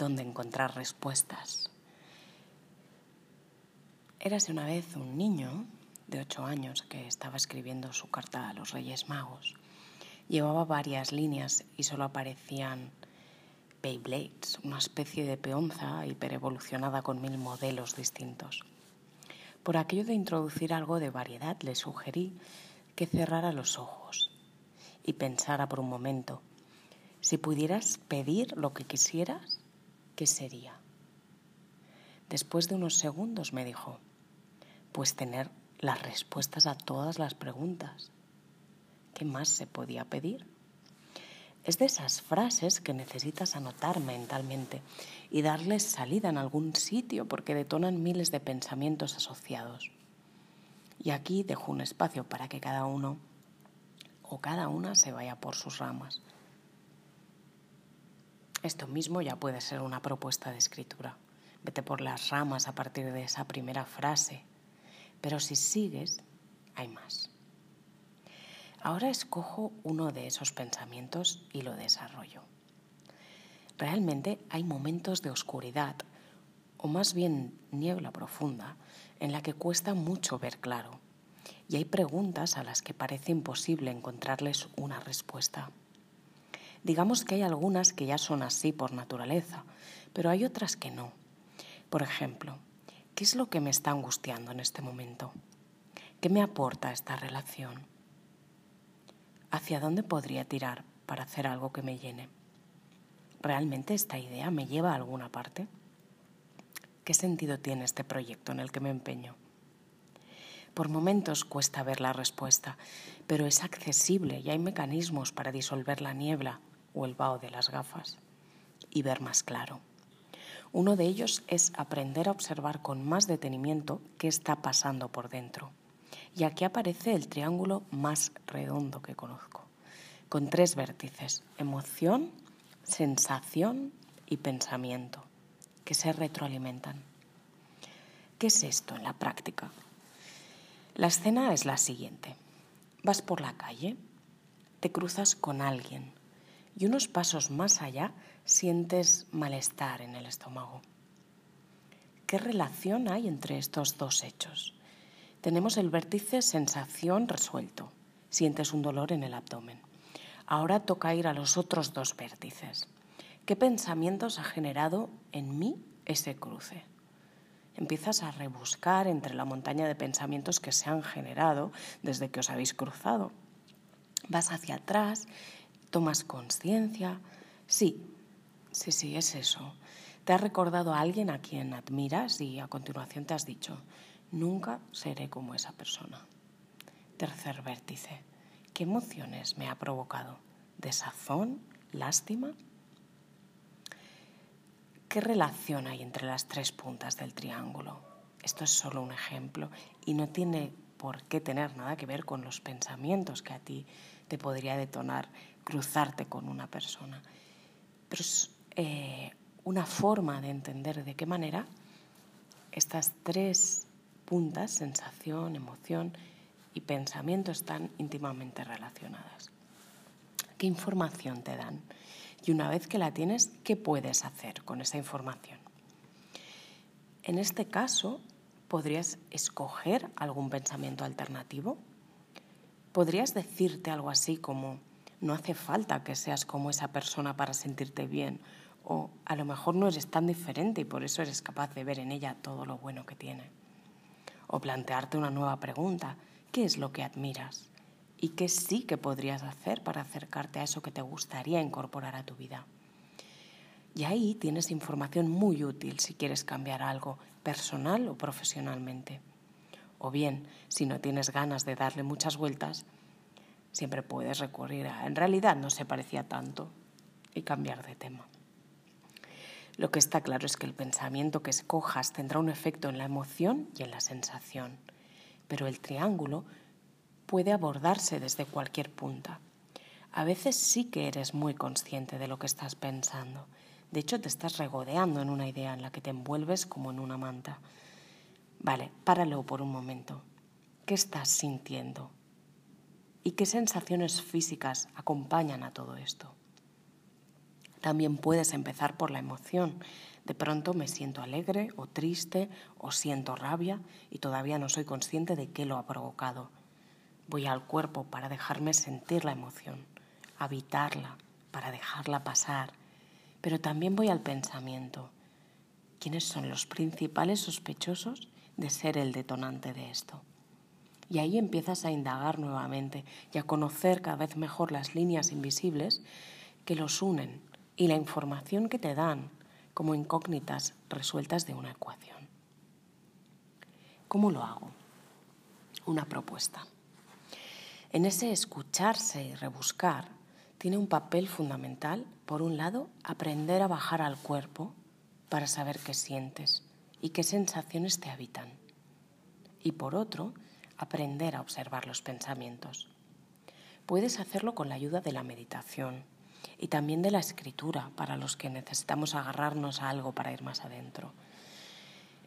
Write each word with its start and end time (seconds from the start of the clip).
dónde 0.00 0.22
encontrar 0.22 0.74
respuestas. 0.74 1.70
Érase 4.18 4.50
una 4.50 4.64
vez 4.64 4.96
un 4.96 5.18
niño 5.18 5.66
de 6.06 6.20
ocho 6.20 6.46
años 6.46 6.82
que 6.88 7.06
estaba 7.06 7.36
escribiendo 7.36 7.92
su 7.92 8.10
carta 8.10 8.48
a 8.48 8.54
los 8.54 8.70
Reyes 8.70 9.10
Magos. 9.10 9.54
Llevaba 10.26 10.64
varias 10.64 11.12
líneas 11.12 11.64
y 11.76 11.82
solo 11.82 12.04
aparecían 12.04 12.92
Beyblades, 13.82 14.58
una 14.64 14.78
especie 14.78 15.26
de 15.26 15.36
peonza 15.36 16.06
hiperevolucionada 16.06 17.02
con 17.02 17.20
mil 17.20 17.36
modelos 17.36 17.94
distintos. 17.94 18.62
Por 19.62 19.76
aquello 19.76 20.04
de 20.04 20.14
introducir 20.14 20.72
algo 20.72 20.98
de 20.98 21.10
variedad, 21.10 21.60
le 21.60 21.74
sugerí 21.74 22.32
que 22.94 23.06
cerrara 23.06 23.52
los 23.52 23.78
ojos 23.78 24.30
y 25.04 25.12
pensara 25.12 25.68
por 25.68 25.80
un 25.80 25.90
momento, 25.90 26.40
si 27.20 27.36
pudieras 27.36 27.98
pedir 28.08 28.56
lo 28.56 28.72
que 28.72 28.84
quisieras, 28.84 29.59
¿qué 30.20 30.26
sería? 30.26 30.78
Después 32.28 32.68
de 32.68 32.74
unos 32.74 32.98
segundos 32.98 33.54
me 33.54 33.64
dijo, 33.64 34.00
pues 34.92 35.14
tener 35.14 35.48
las 35.78 36.02
respuestas 36.02 36.66
a 36.66 36.74
todas 36.74 37.18
las 37.18 37.32
preguntas. 37.32 38.10
¿Qué 39.14 39.24
más 39.24 39.48
se 39.48 39.66
podía 39.66 40.04
pedir? 40.04 40.46
Es 41.64 41.78
de 41.78 41.86
esas 41.86 42.20
frases 42.20 42.82
que 42.82 42.92
necesitas 42.92 43.56
anotar 43.56 43.98
mentalmente 44.00 44.82
y 45.30 45.40
darles 45.40 45.84
salida 45.84 46.28
en 46.28 46.36
algún 46.36 46.76
sitio 46.76 47.26
porque 47.26 47.54
detonan 47.54 48.02
miles 48.02 48.30
de 48.30 48.40
pensamientos 48.40 49.16
asociados. 49.16 49.90
Y 51.02 51.12
aquí 51.12 51.44
dejo 51.44 51.72
un 51.72 51.80
espacio 51.80 52.24
para 52.24 52.46
que 52.46 52.60
cada 52.60 52.84
uno 52.84 53.16
o 54.22 54.38
cada 54.38 54.68
una 54.68 54.94
se 54.96 55.12
vaya 55.12 55.40
por 55.40 55.54
sus 55.54 55.78
ramas. 55.78 56.20
Esto 58.62 58.86
mismo 58.86 59.22
ya 59.22 59.36
puede 59.36 59.60
ser 59.60 59.80
una 59.80 60.02
propuesta 60.02 60.50
de 60.50 60.58
escritura. 60.58 61.16
Vete 61.62 61.82
por 61.82 62.00
las 62.00 62.28
ramas 62.28 62.68
a 62.68 62.74
partir 62.74 63.10
de 63.12 63.22
esa 63.22 63.46
primera 63.46 63.86
frase. 63.86 64.44
Pero 65.20 65.40
si 65.40 65.56
sigues, 65.56 66.22
hay 66.74 66.88
más. 66.88 67.30
Ahora 68.82 69.10
escojo 69.10 69.72
uno 69.82 70.10
de 70.12 70.26
esos 70.26 70.52
pensamientos 70.52 71.42
y 71.52 71.62
lo 71.62 71.74
desarrollo. 71.74 72.42
Realmente 73.78 74.38
hay 74.50 74.64
momentos 74.64 75.22
de 75.22 75.30
oscuridad, 75.30 75.96
o 76.76 76.88
más 76.88 77.14
bien 77.14 77.58
niebla 77.70 78.10
profunda, 78.10 78.76
en 79.20 79.32
la 79.32 79.42
que 79.42 79.54
cuesta 79.54 79.94
mucho 79.94 80.38
ver 80.38 80.58
claro. 80.58 81.00
Y 81.68 81.76
hay 81.76 81.84
preguntas 81.84 82.56
a 82.56 82.62
las 82.62 82.82
que 82.82 82.94
parece 82.94 83.32
imposible 83.32 83.90
encontrarles 83.90 84.68
una 84.76 85.00
respuesta. 85.00 85.70
Digamos 86.82 87.24
que 87.24 87.34
hay 87.34 87.42
algunas 87.42 87.92
que 87.92 88.06
ya 88.06 88.16
son 88.16 88.42
así 88.42 88.72
por 88.72 88.92
naturaleza, 88.92 89.64
pero 90.12 90.30
hay 90.30 90.44
otras 90.44 90.76
que 90.76 90.90
no. 90.90 91.12
Por 91.90 92.02
ejemplo, 92.02 92.56
¿qué 93.14 93.24
es 93.24 93.34
lo 93.34 93.50
que 93.50 93.60
me 93.60 93.70
está 93.70 93.90
angustiando 93.90 94.50
en 94.52 94.60
este 94.60 94.80
momento? 94.80 95.32
¿Qué 96.20 96.30
me 96.30 96.42
aporta 96.42 96.92
esta 96.92 97.16
relación? 97.16 97.86
¿Hacia 99.50 99.80
dónde 99.80 100.02
podría 100.02 100.44
tirar 100.44 100.84
para 101.04 101.24
hacer 101.24 101.46
algo 101.46 101.72
que 101.72 101.82
me 101.82 101.98
llene? 101.98 102.28
¿Realmente 103.42 103.94
esta 103.94 104.18
idea 104.18 104.50
me 104.50 104.66
lleva 104.66 104.92
a 104.92 104.96
alguna 104.96 105.30
parte? 105.30 105.66
¿Qué 107.04 107.12
sentido 107.12 107.58
tiene 107.58 107.84
este 107.84 108.04
proyecto 108.04 108.52
en 108.52 108.60
el 108.60 108.70
que 108.70 108.80
me 108.80 108.90
empeño? 108.90 109.34
Por 110.74 110.88
momentos 110.88 111.44
cuesta 111.44 111.82
ver 111.82 112.00
la 112.00 112.12
respuesta, 112.12 112.78
pero 113.26 113.46
es 113.46 113.64
accesible 113.64 114.40
y 114.40 114.50
hay 114.50 114.58
mecanismos 114.58 115.32
para 115.32 115.52
disolver 115.52 116.00
la 116.00 116.14
niebla 116.14 116.60
o 116.94 117.04
el 117.04 117.14
vaho 117.14 117.38
de 117.38 117.50
las 117.50 117.70
gafas 117.70 118.18
y 118.90 119.02
ver 119.02 119.20
más 119.20 119.42
claro. 119.42 119.80
Uno 120.72 120.96
de 120.96 121.04
ellos 121.04 121.42
es 121.48 121.72
aprender 121.76 122.28
a 122.28 122.32
observar 122.32 122.80
con 122.80 123.06
más 123.06 123.26
detenimiento 123.26 124.00
qué 124.18 124.28
está 124.28 124.56
pasando 124.56 125.08
por 125.08 125.28
dentro. 125.28 125.72
Y 126.36 126.44
aquí 126.44 126.64
aparece 126.64 127.14
el 127.14 127.28
triángulo 127.28 127.82
más 127.90 128.32
redondo 128.46 129.02
que 129.02 129.16
conozco, 129.16 129.64
con 130.28 130.48
tres 130.48 130.76
vértices, 130.76 131.42
emoción, 131.58 132.30
sensación 132.84 133.92
y 134.26 134.36
pensamiento, 134.36 135.24
que 135.84 135.94
se 135.94 136.12
retroalimentan. 136.12 137.02
¿Qué 138.38 138.46
es 138.46 138.62
esto 138.62 138.94
en 138.94 139.02
la 139.02 139.12
práctica? 139.12 139.70
La 140.94 141.08
escena 141.08 141.52
es 141.52 141.64
la 141.64 141.76
siguiente. 141.76 142.36
Vas 143.02 143.22
por 143.22 143.40
la 143.40 143.54
calle, 143.54 143.96
te 144.78 144.92
cruzas 144.92 145.34
con 145.34 145.62
alguien, 145.62 146.12
y 146.76 146.86
unos 146.86 147.08
pasos 147.08 147.50
más 147.50 147.82
allá 147.82 148.12
sientes 148.44 149.26
malestar 149.32 150.00
en 150.02 150.14
el 150.14 150.26
estómago. 150.26 150.82
¿Qué 152.26 152.38
relación 152.38 153.08
hay 153.08 153.26
entre 153.26 153.58
estos 153.58 153.98
dos 153.98 154.22
hechos? 154.22 154.74
Tenemos 155.40 155.76
el 155.76 155.90
vértice 155.90 156.42
sensación 156.42 157.26
resuelto. 157.28 157.90
Sientes 158.28 158.72
un 158.72 158.82
dolor 158.82 159.12
en 159.12 159.24
el 159.24 159.34
abdomen. 159.34 159.80
Ahora 160.46 160.80
toca 160.80 161.14
ir 161.14 161.26
a 161.26 161.32
los 161.32 161.56
otros 161.56 161.92
dos 161.92 162.16
vértices. 162.16 162.88
¿Qué 163.46 163.56
pensamientos 163.56 164.38
ha 164.38 164.44
generado 164.44 165.10
en 165.32 165.58
mí 165.58 165.82
ese 166.04 166.36
cruce? 166.36 166.84
Empiezas 167.76 168.22
a 168.22 168.30
rebuscar 168.30 169.06
entre 169.06 169.34
la 169.34 169.44
montaña 169.44 169.88
de 169.88 169.94
pensamientos 169.94 170.60
que 170.60 170.72
se 170.72 170.90
han 170.90 171.02
generado 171.02 171.72
desde 172.02 172.30
que 172.30 172.40
os 172.40 172.50
habéis 172.50 172.74
cruzado. 172.74 173.32
Vas 174.28 174.52
hacia 174.52 174.76
atrás 174.76 175.26
tomas 175.90 176.24
conciencia. 176.24 177.20
Sí, 177.66 178.02
sí, 178.70 178.92
sí, 178.92 179.16
es 179.16 179.34
eso. 179.34 179.74
Te 180.24 180.32
has 180.32 180.40
recordado 180.40 180.94
a 180.94 181.00
alguien 181.00 181.30
a 181.30 181.40
quien 181.40 181.74
admiras 181.74 182.40
y 182.40 182.60
a 182.60 182.68
continuación 182.68 183.24
te 183.24 183.34
has 183.34 183.46
dicho, 183.46 183.78
nunca 184.30 184.80
seré 184.92 185.28
como 185.28 185.54
esa 185.54 185.72
persona. 185.72 186.24
Tercer 187.16 187.62
vértice, 187.62 188.22
¿qué 188.72 188.84
emociones 188.84 189.58
me 189.58 189.68
ha 189.68 189.74
provocado? 189.74 190.38
¿Desazón? 190.78 191.60
¿Lástima? 191.92 192.52
¿Qué 195.08 195.20
relación 195.20 195.88
hay 195.88 196.02
entre 196.02 196.26
las 196.26 196.46
tres 196.46 196.70
puntas 196.70 197.16
del 197.16 197.34
triángulo? 197.34 198.00
Esto 198.42 198.64
es 198.64 198.70
solo 198.70 199.02
un 199.02 199.10
ejemplo 199.10 199.70
y 200.06 200.14
no 200.14 200.28
tiene 200.28 200.72
por 200.96 201.24
qué 201.24 201.40
tener 201.40 201.76
nada 201.76 201.96
que 201.96 202.06
ver 202.06 202.24
con 202.24 202.42
los 202.42 202.60
pensamientos 202.60 203.42
que 203.42 203.52
a 203.52 203.58
ti 203.58 203.86
te 204.28 204.38
podría 204.38 204.76
detonar 204.76 205.28
cruzarte 205.70 206.26
con 206.26 206.48
una 206.48 206.66
persona. 206.66 207.22
Pero 208.08 208.20
es 208.20 208.50
eh, 208.74 209.30
una 209.64 209.86
forma 209.86 210.40
de 210.40 210.50
entender 210.50 211.04
de 211.04 211.14
qué 211.14 211.26
manera 211.26 211.64
estas 212.72 213.12
tres 213.22 213.86
puntas, 214.24 214.72
sensación, 214.72 215.54
emoción 215.56 216.12
y 216.74 216.80
pensamiento, 216.80 217.52
están 217.52 217.90
íntimamente 217.98 218.64
relacionadas. 218.64 219.50
¿Qué 220.58 220.66
información 220.66 221.42
te 221.42 221.56
dan? 221.56 221.80
Y 222.44 222.50
una 222.50 222.68
vez 222.68 222.86
que 222.86 222.98
la 222.98 223.12
tienes, 223.12 223.52
¿qué 223.64 223.76
puedes 223.76 224.24
hacer 224.24 224.62
con 224.64 224.80
esa 224.80 224.98
información? 224.98 225.58
En 227.22 227.38
este 227.38 227.66
caso, 227.66 228.20
podrías 228.66 229.18
escoger 229.30 230.10
algún 230.16 230.50
pensamiento 230.50 231.04
alternativo. 231.04 231.78
Podrías 232.92 233.34
decirte 233.34 233.90
algo 233.90 234.10
así 234.10 234.36
como, 234.36 234.80
no 235.20 235.34
hace 235.34 235.54
falta 235.54 236.02
que 236.02 236.16
seas 236.16 236.44
como 236.44 236.70
esa 236.70 236.88
persona 236.88 237.36
para 237.36 237.54
sentirte 237.54 238.06
bien. 238.06 238.40
O 238.84 239.10
a 239.26 239.36
lo 239.36 239.44
mejor 239.44 239.74
no 239.74 239.88
eres 239.88 240.06
tan 240.06 240.26
diferente 240.26 240.80
y 240.80 240.84
por 240.84 241.04
eso 241.04 241.22
eres 241.22 241.42
capaz 241.42 241.74
de 241.74 241.84
ver 241.84 241.98
en 241.98 242.12
ella 242.12 242.36
todo 242.40 242.64
lo 242.64 242.78
bueno 242.78 243.04
que 243.04 243.14
tiene. 243.14 243.50
O 244.46 244.60
plantearte 244.60 245.18
una 245.18 245.30
nueva 245.30 245.60
pregunta. 245.60 246.16
¿Qué 246.50 246.64
es 246.64 246.78
lo 246.78 246.90
que 246.92 247.04
admiras? 247.04 247.68
¿Y 248.16 248.30
qué 248.30 248.48
sí 248.48 248.82
que 248.82 248.96
podrías 248.96 249.42
hacer 249.42 249.82
para 249.82 250.00
acercarte 250.00 250.58
a 250.58 250.62
eso 250.62 250.82
que 250.82 250.90
te 250.90 251.02
gustaría 251.02 251.60
incorporar 251.60 252.16
a 252.16 252.24
tu 252.24 252.34
vida? 252.34 252.66
Y 253.94 254.04
ahí 254.04 254.34
tienes 254.34 254.70
información 254.70 255.30
muy 255.30 255.64
útil 255.64 255.98
si 256.00 256.14
quieres 256.14 256.44
cambiar 256.44 256.82
algo 256.82 257.18
personal 257.42 258.08
o 258.08 258.16
profesionalmente. 258.16 259.20
O 259.98 260.10
bien, 260.10 260.46
si 260.68 260.86
no 260.86 261.00
tienes 261.00 261.30
ganas 261.30 261.64
de 261.64 261.76
darle 261.76 262.02
muchas 262.02 262.36
vueltas, 262.36 262.86
siempre 263.72 264.02
puedes 264.02 264.38
recurrir 264.38 264.86
a, 264.86 265.06
en 265.06 265.16
realidad 265.16 265.56
no 265.56 265.70
se 265.70 265.84
parecía 265.84 266.28
tanto, 266.28 266.70
y 267.34 267.42
cambiar 267.42 267.86
de 267.86 267.94
tema. 267.94 268.26
Lo 269.76 269.90
que 269.90 269.98
está 269.98 270.20
claro 270.20 270.46
es 270.46 270.56
que 270.56 270.66
el 270.66 270.74
pensamiento 270.74 271.42
que 271.42 271.50
escojas 271.50 272.12
tendrá 272.12 272.38
un 272.38 272.48
efecto 272.48 272.88
en 272.88 272.98
la 272.98 273.04
emoción 273.04 273.68
y 273.76 273.82
en 273.82 273.90
la 273.90 274.00
sensación, 274.00 274.78
pero 275.48 275.66
el 275.66 275.80
triángulo 275.80 276.44
puede 277.26 277.52
abordarse 277.52 278.20
desde 278.20 278.44
cualquier 278.44 278.90
punta. 278.90 279.40
A 280.12 280.24
veces 280.24 280.56
sí 280.56 280.84
que 280.84 281.06
eres 281.06 281.34
muy 281.34 281.54
consciente 281.54 282.18
de 282.18 282.28
lo 282.28 282.38
que 282.38 282.46
estás 282.46 282.74
pensando. 282.74 283.46
De 283.92 284.00
hecho, 284.00 284.20
te 284.20 284.28
estás 284.28 284.58
regodeando 284.58 285.22
en 285.22 285.30
una 285.30 285.48
idea 285.48 285.72
en 285.72 285.82
la 285.82 285.90
que 285.90 286.00
te 286.00 286.10
envuelves 286.10 286.66
como 286.66 286.90
en 286.90 286.98
una 286.98 287.16
manta. 287.16 287.60
Vale, 288.58 288.90
páralo 289.04 289.44
por 289.44 289.62
un 289.62 289.70
momento. 289.70 290.22
¿Qué 290.84 290.94
estás 290.94 291.28
sintiendo? 291.28 292.10
¿Y 293.22 293.32
qué 293.32 293.44
sensaciones 293.44 294.22
físicas 294.22 294.88
acompañan 294.94 295.62
a 295.62 295.72
todo 295.72 295.96
esto? 295.96 296.34
También 297.80 298.16
puedes 298.16 298.54
empezar 298.54 298.96
por 298.96 299.10
la 299.10 299.18
emoción. 299.18 299.82
De 300.24 300.34
pronto 300.34 300.74
me 300.74 300.88
siento 300.88 301.22
alegre 301.22 301.68
o 301.76 301.86
triste 301.86 302.48
o 302.78 302.92
siento 302.92 303.36
rabia 303.36 303.80
y 304.10 304.18
todavía 304.18 304.58
no 304.58 304.68
soy 304.68 304.84
consciente 304.84 305.36
de 305.36 305.50
qué 305.50 305.66
lo 305.66 305.76
ha 305.76 305.86
provocado. 305.86 306.50
Voy 307.28 307.46
al 307.46 307.64
cuerpo 307.64 308.04
para 308.04 308.28
dejarme 308.28 308.74
sentir 308.74 309.24
la 309.24 309.32
emoción, 309.32 309.84
habitarla, 310.38 311.16
para 311.50 311.70
dejarla 311.70 312.24
pasar. 312.24 312.72
Pero 313.40 313.60
también 313.60 313.96
voy 313.96 314.08
al 314.08 314.20
pensamiento. 314.20 315.10
¿Quiénes 315.98 316.24
son 316.24 316.48
los 316.48 316.66
principales 316.66 317.40
sospechosos 317.40 318.28
de 318.56 318.70
ser 318.70 318.96
el 318.98 319.12
detonante 319.12 319.72
de 319.72 319.90
esto? 319.90 320.22
Y 321.10 321.18
ahí 321.18 321.36
empiezas 321.36 321.84
a 321.84 321.90
indagar 321.90 322.38
nuevamente 322.38 323.04
y 323.32 323.38
a 323.38 323.42
conocer 323.42 324.00
cada 324.00 324.16
vez 324.16 324.36
mejor 324.36 324.72
las 324.72 324.94
líneas 324.94 325.32
invisibles 325.32 326.02
que 326.64 326.76
los 326.76 327.02
unen 327.02 327.42
y 327.76 327.88
la 327.88 327.96
información 327.96 328.68
que 328.68 328.78
te 328.78 328.94
dan 328.94 329.28
como 329.74 329.94
incógnitas 329.94 330.74
resueltas 330.88 331.46
de 331.46 331.54
una 331.54 331.72
ecuación. 331.72 332.28
¿Cómo 334.06 334.30
lo 334.30 334.42
hago? 334.42 334.70
Una 335.86 336.04
propuesta. 336.04 336.64
En 337.92 338.04
ese 338.04 338.30
escucharse 338.30 339.24
y 339.24 339.34
rebuscar 339.34 340.08
tiene 340.58 340.76
un 340.76 340.86
papel 340.86 341.26
fundamental, 341.26 342.06
por 342.26 342.42
un 342.42 342.56
lado, 342.56 342.88
aprender 343.02 343.62
a 343.62 343.68
bajar 343.68 344.02
al 344.02 344.16
cuerpo 344.16 344.74
para 345.28 345.46
saber 345.46 345.78
qué 345.78 345.94
sientes 345.94 346.62
y 347.00 347.10
qué 347.10 347.22
sensaciones 347.22 347.98
te 347.98 348.10
habitan. 348.10 348.52
Y 349.62 349.72
por 349.72 349.94
otro, 349.94 350.34
aprender 350.80 351.36
a 351.36 351.40
observar 351.40 351.86
los 351.86 352.02
pensamientos. 352.02 352.88
Puedes 353.86 354.20
hacerlo 354.20 354.54
con 354.54 354.68
la 354.68 354.76
ayuda 354.76 355.00
de 355.00 355.12
la 355.12 355.22
meditación 355.22 356.04
y 356.58 356.68
también 356.68 357.02
de 357.02 357.10
la 357.10 357.18
escritura 357.18 357.90
para 357.96 358.16
los 358.16 358.36
que 358.36 358.50
necesitamos 358.50 359.14
agarrarnos 359.14 359.82
a 359.82 359.88
algo 359.88 360.12
para 360.12 360.32
ir 360.32 360.42
más 360.42 360.64
adentro. 360.64 361.12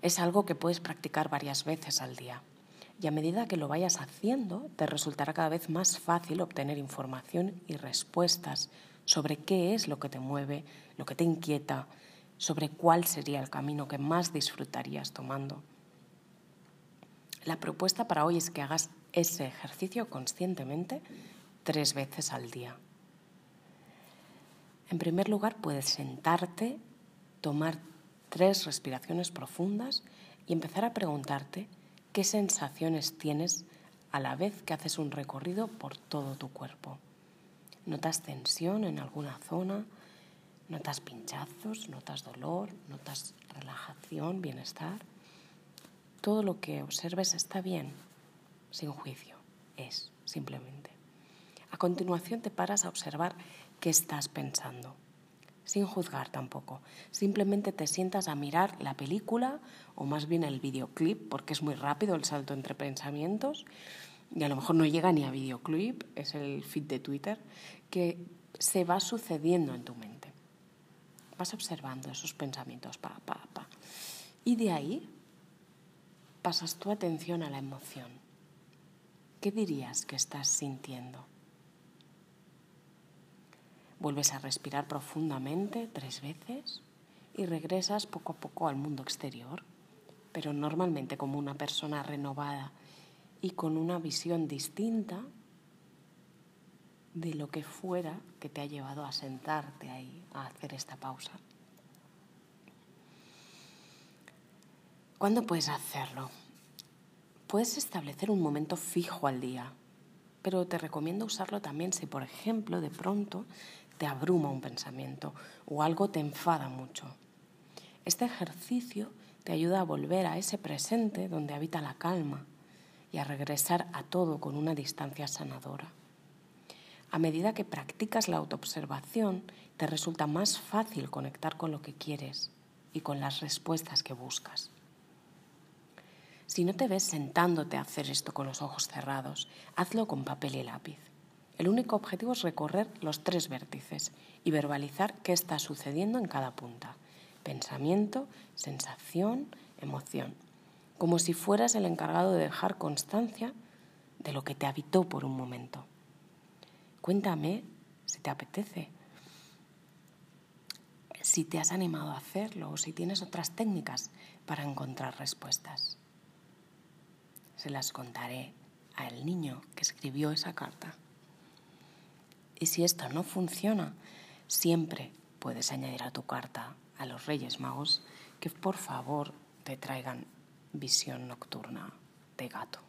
Es 0.01 0.19
algo 0.19 0.45
que 0.45 0.55
puedes 0.55 0.79
practicar 0.79 1.29
varias 1.29 1.63
veces 1.63 2.01
al 2.01 2.15
día 2.15 2.41
y 3.01 3.07
a 3.07 3.11
medida 3.11 3.47
que 3.47 3.57
lo 3.57 3.67
vayas 3.67 3.99
haciendo 3.99 4.69
te 4.75 4.85
resultará 4.85 5.33
cada 5.33 5.49
vez 5.49 5.69
más 5.69 5.99
fácil 5.99 6.41
obtener 6.41 6.77
información 6.77 7.61
y 7.67 7.75
respuestas 7.77 8.69
sobre 9.05 9.37
qué 9.37 9.73
es 9.73 9.87
lo 9.87 9.99
que 9.99 10.09
te 10.09 10.19
mueve, 10.19 10.63
lo 10.97 11.05
que 11.05 11.15
te 11.15 11.23
inquieta, 11.23 11.87
sobre 12.37 12.69
cuál 12.69 13.05
sería 13.05 13.41
el 13.41 13.49
camino 13.49 13.87
que 13.87 13.97
más 13.97 14.33
disfrutarías 14.33 15.11
tomando. 15.11 15.63
La 17.45 17.59
propuesta 17.59 18.07
para 18.07 18.25
hoy 18.25 18.37
es 18.37 18.49
que 18.49 18.61
hagas 18.61 18.89
ese 19.11 19.45
ejercicio 19.45 20.09
conscientemente 20.09 21.01
tres 21.63 21.93
veces 21.93 22.31
al 22.31 22.49
día. 22.51 22.77
En 24.89 24.97
primer 24.97 25.27
lugar, 25.27 25.57
puedes 25.57 25.85
sentarte, 25.85 26.77
tomar 27.41 27.79
tres 28.29 28.65
respiraciones 28.65 29.31
profundas 29.31 30.03
y 30.47 30.53
empezar 30.53 30.85
a 30.85 30.93
preguntarte 30.93 31.67
qué 32.13 32.23
sensaciones 32.23 33.17
tienes 33.17 33.65
a 34.11 34.19
la 34.19 34.35
vez 34.35 34.61
que 34.63 34.73
haces 34.73 34.97
un 34.97 35.11
recorrido 35.11 35.67
por 35.67 35.97
todo 35.97 36.35
tu 36.35 36.49
cuerpo. 36.49 36.97
¿Notas 37.85 38.21
tensión 38.21 38.85
en 38.85 38.99
alguna 38.99 39.37
zona? 39.39 39.85
¿Notas 40.69 41.01
pinchazos? 41.01 41.89
¿Notas 41.89 42.23
dolor? 42.23 42.69
¿Notas 42.87 43.33
relajación, 43.49 44.41
bienestar? 44.41 45.12
Todo 46.23 46.41
lo 46.41 46.61
que 46.61 46.81
observes 46.81 47.33
está 47.33 47.59
bien, 47.59 47.91
sin 48.71 48.93
juicio, 48.93 49.35
es 49.75 50.09
simplemente. 50.23 50.89
A 51.69 51.75
continuación 51.75 52.39
te 52.39 52.49
paras 52.49 52.85
a 52.85 52.89
observar 52.89 53.35
qué 53.81 53.89
estás 53.89 54.29
pensando, 54.29 54.95
sin 55.65 55.85
juzgar 55.85 56.29
tampoco. 56.29 56.79
Simplemente 57.11 57.73
te 57.73 57.87
sientas 57.87 58.29
a 58.29 58.35
mirar 58.35 58.81
la 58.81 58.93
película 58.93 59.59
o 59.95 60.05
más 60.05 60.29
bien 60.29 60.45
el 60.45 60.61
videoclip, 60.61 61.27
porque 61.27 61.51
es 61.51 61.61
muy 61.61 61.75
rápido 61.75 62.15
el 62.15 62.23
salto 62.23 62.53
entre 62.53 62.73
pensamientos 62.73 63.65
y 64.33 64.43
a 64.43 64.47
lo 64.47 64.55
mejor 64.55 64.77
no 64.77 64.85
llega 64.85 65.11
ni 65.11 65.25
a 65.25 65.31
videoclip, 65.31 66.05
es 66.15 66.35
el 66.35 66.63
feed 66.63 66.83
de 66.83 66.99
Twitter, 66.99 67.37
que 67.89 68.17
se 68.57 68.85
va 68.85 69.01
sucediendo 69.01 69.75
en 69.75 69.83
tu 69.83 69.93
mente. 69.93 70.31
Vas 71.37 71.53
observando 71.53 72.09
esos 72.09 72.33
pensamientos, 72.33 72.97
pa, 72.97 73.19
pa, 73.25 73.45
pa. 73.51 73.67
Y 74.45 74.55
de 74.55 74.71
ahí 74.71 75.09
pasas 76.43 76.75
tu 76.75 76.91
atención 76.91 77.41
a 77.41 77.49
la 77.49 77.57
emoción. 77.57 78.11
¿Qué 79.39 79.49
dirías 79.49 80.05
que 80.05 80.17
estás 80.17 80.49
sintiendo? 80.49 81.25
Vuelves 83.97 84.33
a 84.33 84.39
respirar 84.39 84.89
profundamente 84.89 85.87
tres 85.87 86.21
veces 86.21 86.81
y 87.33 87.45
regresas 87.45 88.05
poco 88.05 88.33
a 88.33 88.35
poco 88.35 88.67
al 88.67 88.75
mundo 88.75 89.03
exterior, 89.03 89.63
pero 90.33 90.51
normalmente 90.51 91.15
como 91.17 91.39
una 91.39 91.55
persona 91.55 92.03
renovada 92.03 92.73
y 93.41 93.51
con 93.51 93.77
una 93.77 93.97
visión 93.97 94.45
distinta 94.45 95.23
de 97.13 97.35
lo 97.35 97.47
que 97.47 97.63
fuera 97.63 98.19
que 98.41 98.49
te 98.49 98.59
ha 98.59 98.65
llevado 98.65 99.05
a 99.05 99.13
sentarte 99.13 99.89
ahí, 99.89 100.25
a 100.33 100.47
hacer 100.47 100.73
esta 100.73 100.97
pausa. 100.97 101.31
¿Cuándo 105.17 105.43
puedes 105.43 105.69
hacerlo? 105.69 106.29
Puedes 107.47 107.77
establecer 107.77 108.29
un 108.29 108.41
momento 108.41 108.75
fijo 108.75 109.27
al 109.27 109.39
día, 109.39 109.71
pero 110.41 110.65
te 110.67 110.77
recomiendo 110.77 111.25
usarlo 111.25 111.61
también 111.61 111.93
si, 111.93 112.05
por 112.05 112.23
ejemplo, 112.23 112.81
de 112.81 112.89
pronto 112.89 113.45
te 113.97 114.05
abruma 114.05 114.49
un 114.49 114.59
pensamiento 114.59 115.33
o 115.65 115.83
algo 115.83 116.09
te 116.09 116.19
enfada 116.19 116.67
mucho. 116.67 117.05
Este 118.05 118.25
ejercicio 118.25 119.11
te 119.43 119.53
ayuda 119.53 119.79
a 119.79 119.85
volver 119.85 120.25
a 120.25 120.37
ese 120.37 120.57
presente 120.57 121.29
donde 121.29 121.53
habita 121.53 121.79
la 121.79 121.93
calma 121.93 122.45
y 123.13 123.19
a 123.19 123.23
regresar 123.23 123.87
a 123.93 124.03
todo 124.03 124.39
con 124.39 124.57
una 124.57 124.75
distancia 124.75 125.27
sanadora. 125.27 125.93
A 127.11 127.19
medida 127.19 127.53
que 127.53 127.63
practicas 127.63 128.27
la 128.27 128.37
autoobservación, 128.37 129.43
te 129.77 129.87
resulta 129.87 130.27
más 130.27 130.59
fácil 130.59 131.09
conectar 131.09 131.55
con 131.55 131.71
lo 131.71 131.81
que 131.81 131.93
quieres 131.93 132.51
y 132.91 133.01
con 133.01 133.19
las 133.19 133.39
respuestas 133.39 134.03
que 134.03 134.13
buscas. 134.13 134.72
Si 136.45 136.65
no 136.65 136.73
te 136.73 136.87
ves 136.87 137.03
sentándote 137.03 137.77
a 137.77 137.81
hacer 137.81 138.09
esto 138.09 138.33
con 138.33 138.45
los 138.45 138.61
ojos 138.61 138.87
cerrados, 138.87 139.47
hazlo 139.75 140.07
con 140.07 140.23
papel 140.23 140.55
y 140.55 140.63
lápiz. 140.63 140.99
El 141.57 141.69
único 141.69 141.95
objetivo 141.95 142.33
es 142.33 142.41
recorrer 142.41 142.87
los 143.01 143.23
tres 143.23 143.47
vértices 143.47 144.11
y 144.43 144.51
verbalizar 144.51 145.13
qué 145.19 145.33
está 145.33 145.59
sucediendo 145.59 146.19
en 146.19 146.25
cada 146.25 146.51
punta. 146.55 146.95
Pensamiento, 147.43 148.27
sensación, 148.55 149.47
emoción. 149.79 150.33
Como 150.97 151.19
si 151.19 151.33
fueras 151.33 151.75
el 151.75 151.85
encargado 151.85 152.33
de 152.33 152.43
dejar 152.43 152.77
constancia 152.77 153.53
de 154.19 154.33
lo 154.33 154.43
que 154.43 154.55
te 154.55 154.65
habitó 154.65 155.03
por 155.03 155.25
un 155.25 155.35
momento. 155.35 155.85
Cuéntame 157.01 157.63
si 158.05 158.19
te 158.19 158.29
apetece, 158.29 158.89
si 161.21 161.45
te 161.45 161.59
has 161.59 161.71
animado 161.71 162.11
a 162.11 162.17
hacerlo 162.17 162.71
o 162.71 162.77
si 162.77 162.93
tienes 162.93 163.21
otras 163.21 163.51
técnicas 163.51 164.11
para 164.45 164.63
encontrar 164.63 165.17
respuestas 165.17 165.97
se 167.63 167.69
las 167.69 167.93
contaré 167.93 168.51
al 168.97 169.25
niño 169.25 169.61
que 169.73 169.83
escribió 169.83 170.31
esa 170.31 170.51
carta. 170.53 170.95
Y 172.59 172.65
si 172.65 172.83
esto 172.83 173.07
no 173.07 173.23
funciona, 173.23 173.93
siempre 174.47 175.13
puedes 175.39 175.71
añadir 175.71 176.03
a 176.03 176.11
tu 176.11 176.25
carta 176.25 176.75
a 176.97 177.05
los 177.05 177.25
Reyes 177.25 177.61
Magos 177.61 178.01
que 178.41 178.49
por 178.49 178.75
favor 178.75 179.33
te 179.63 179.77
traigan 179.77 180.25
visión 180.73 181.29
nocturna 181.29 181.93
de 182.35 182.49
gato. 182.49 182.79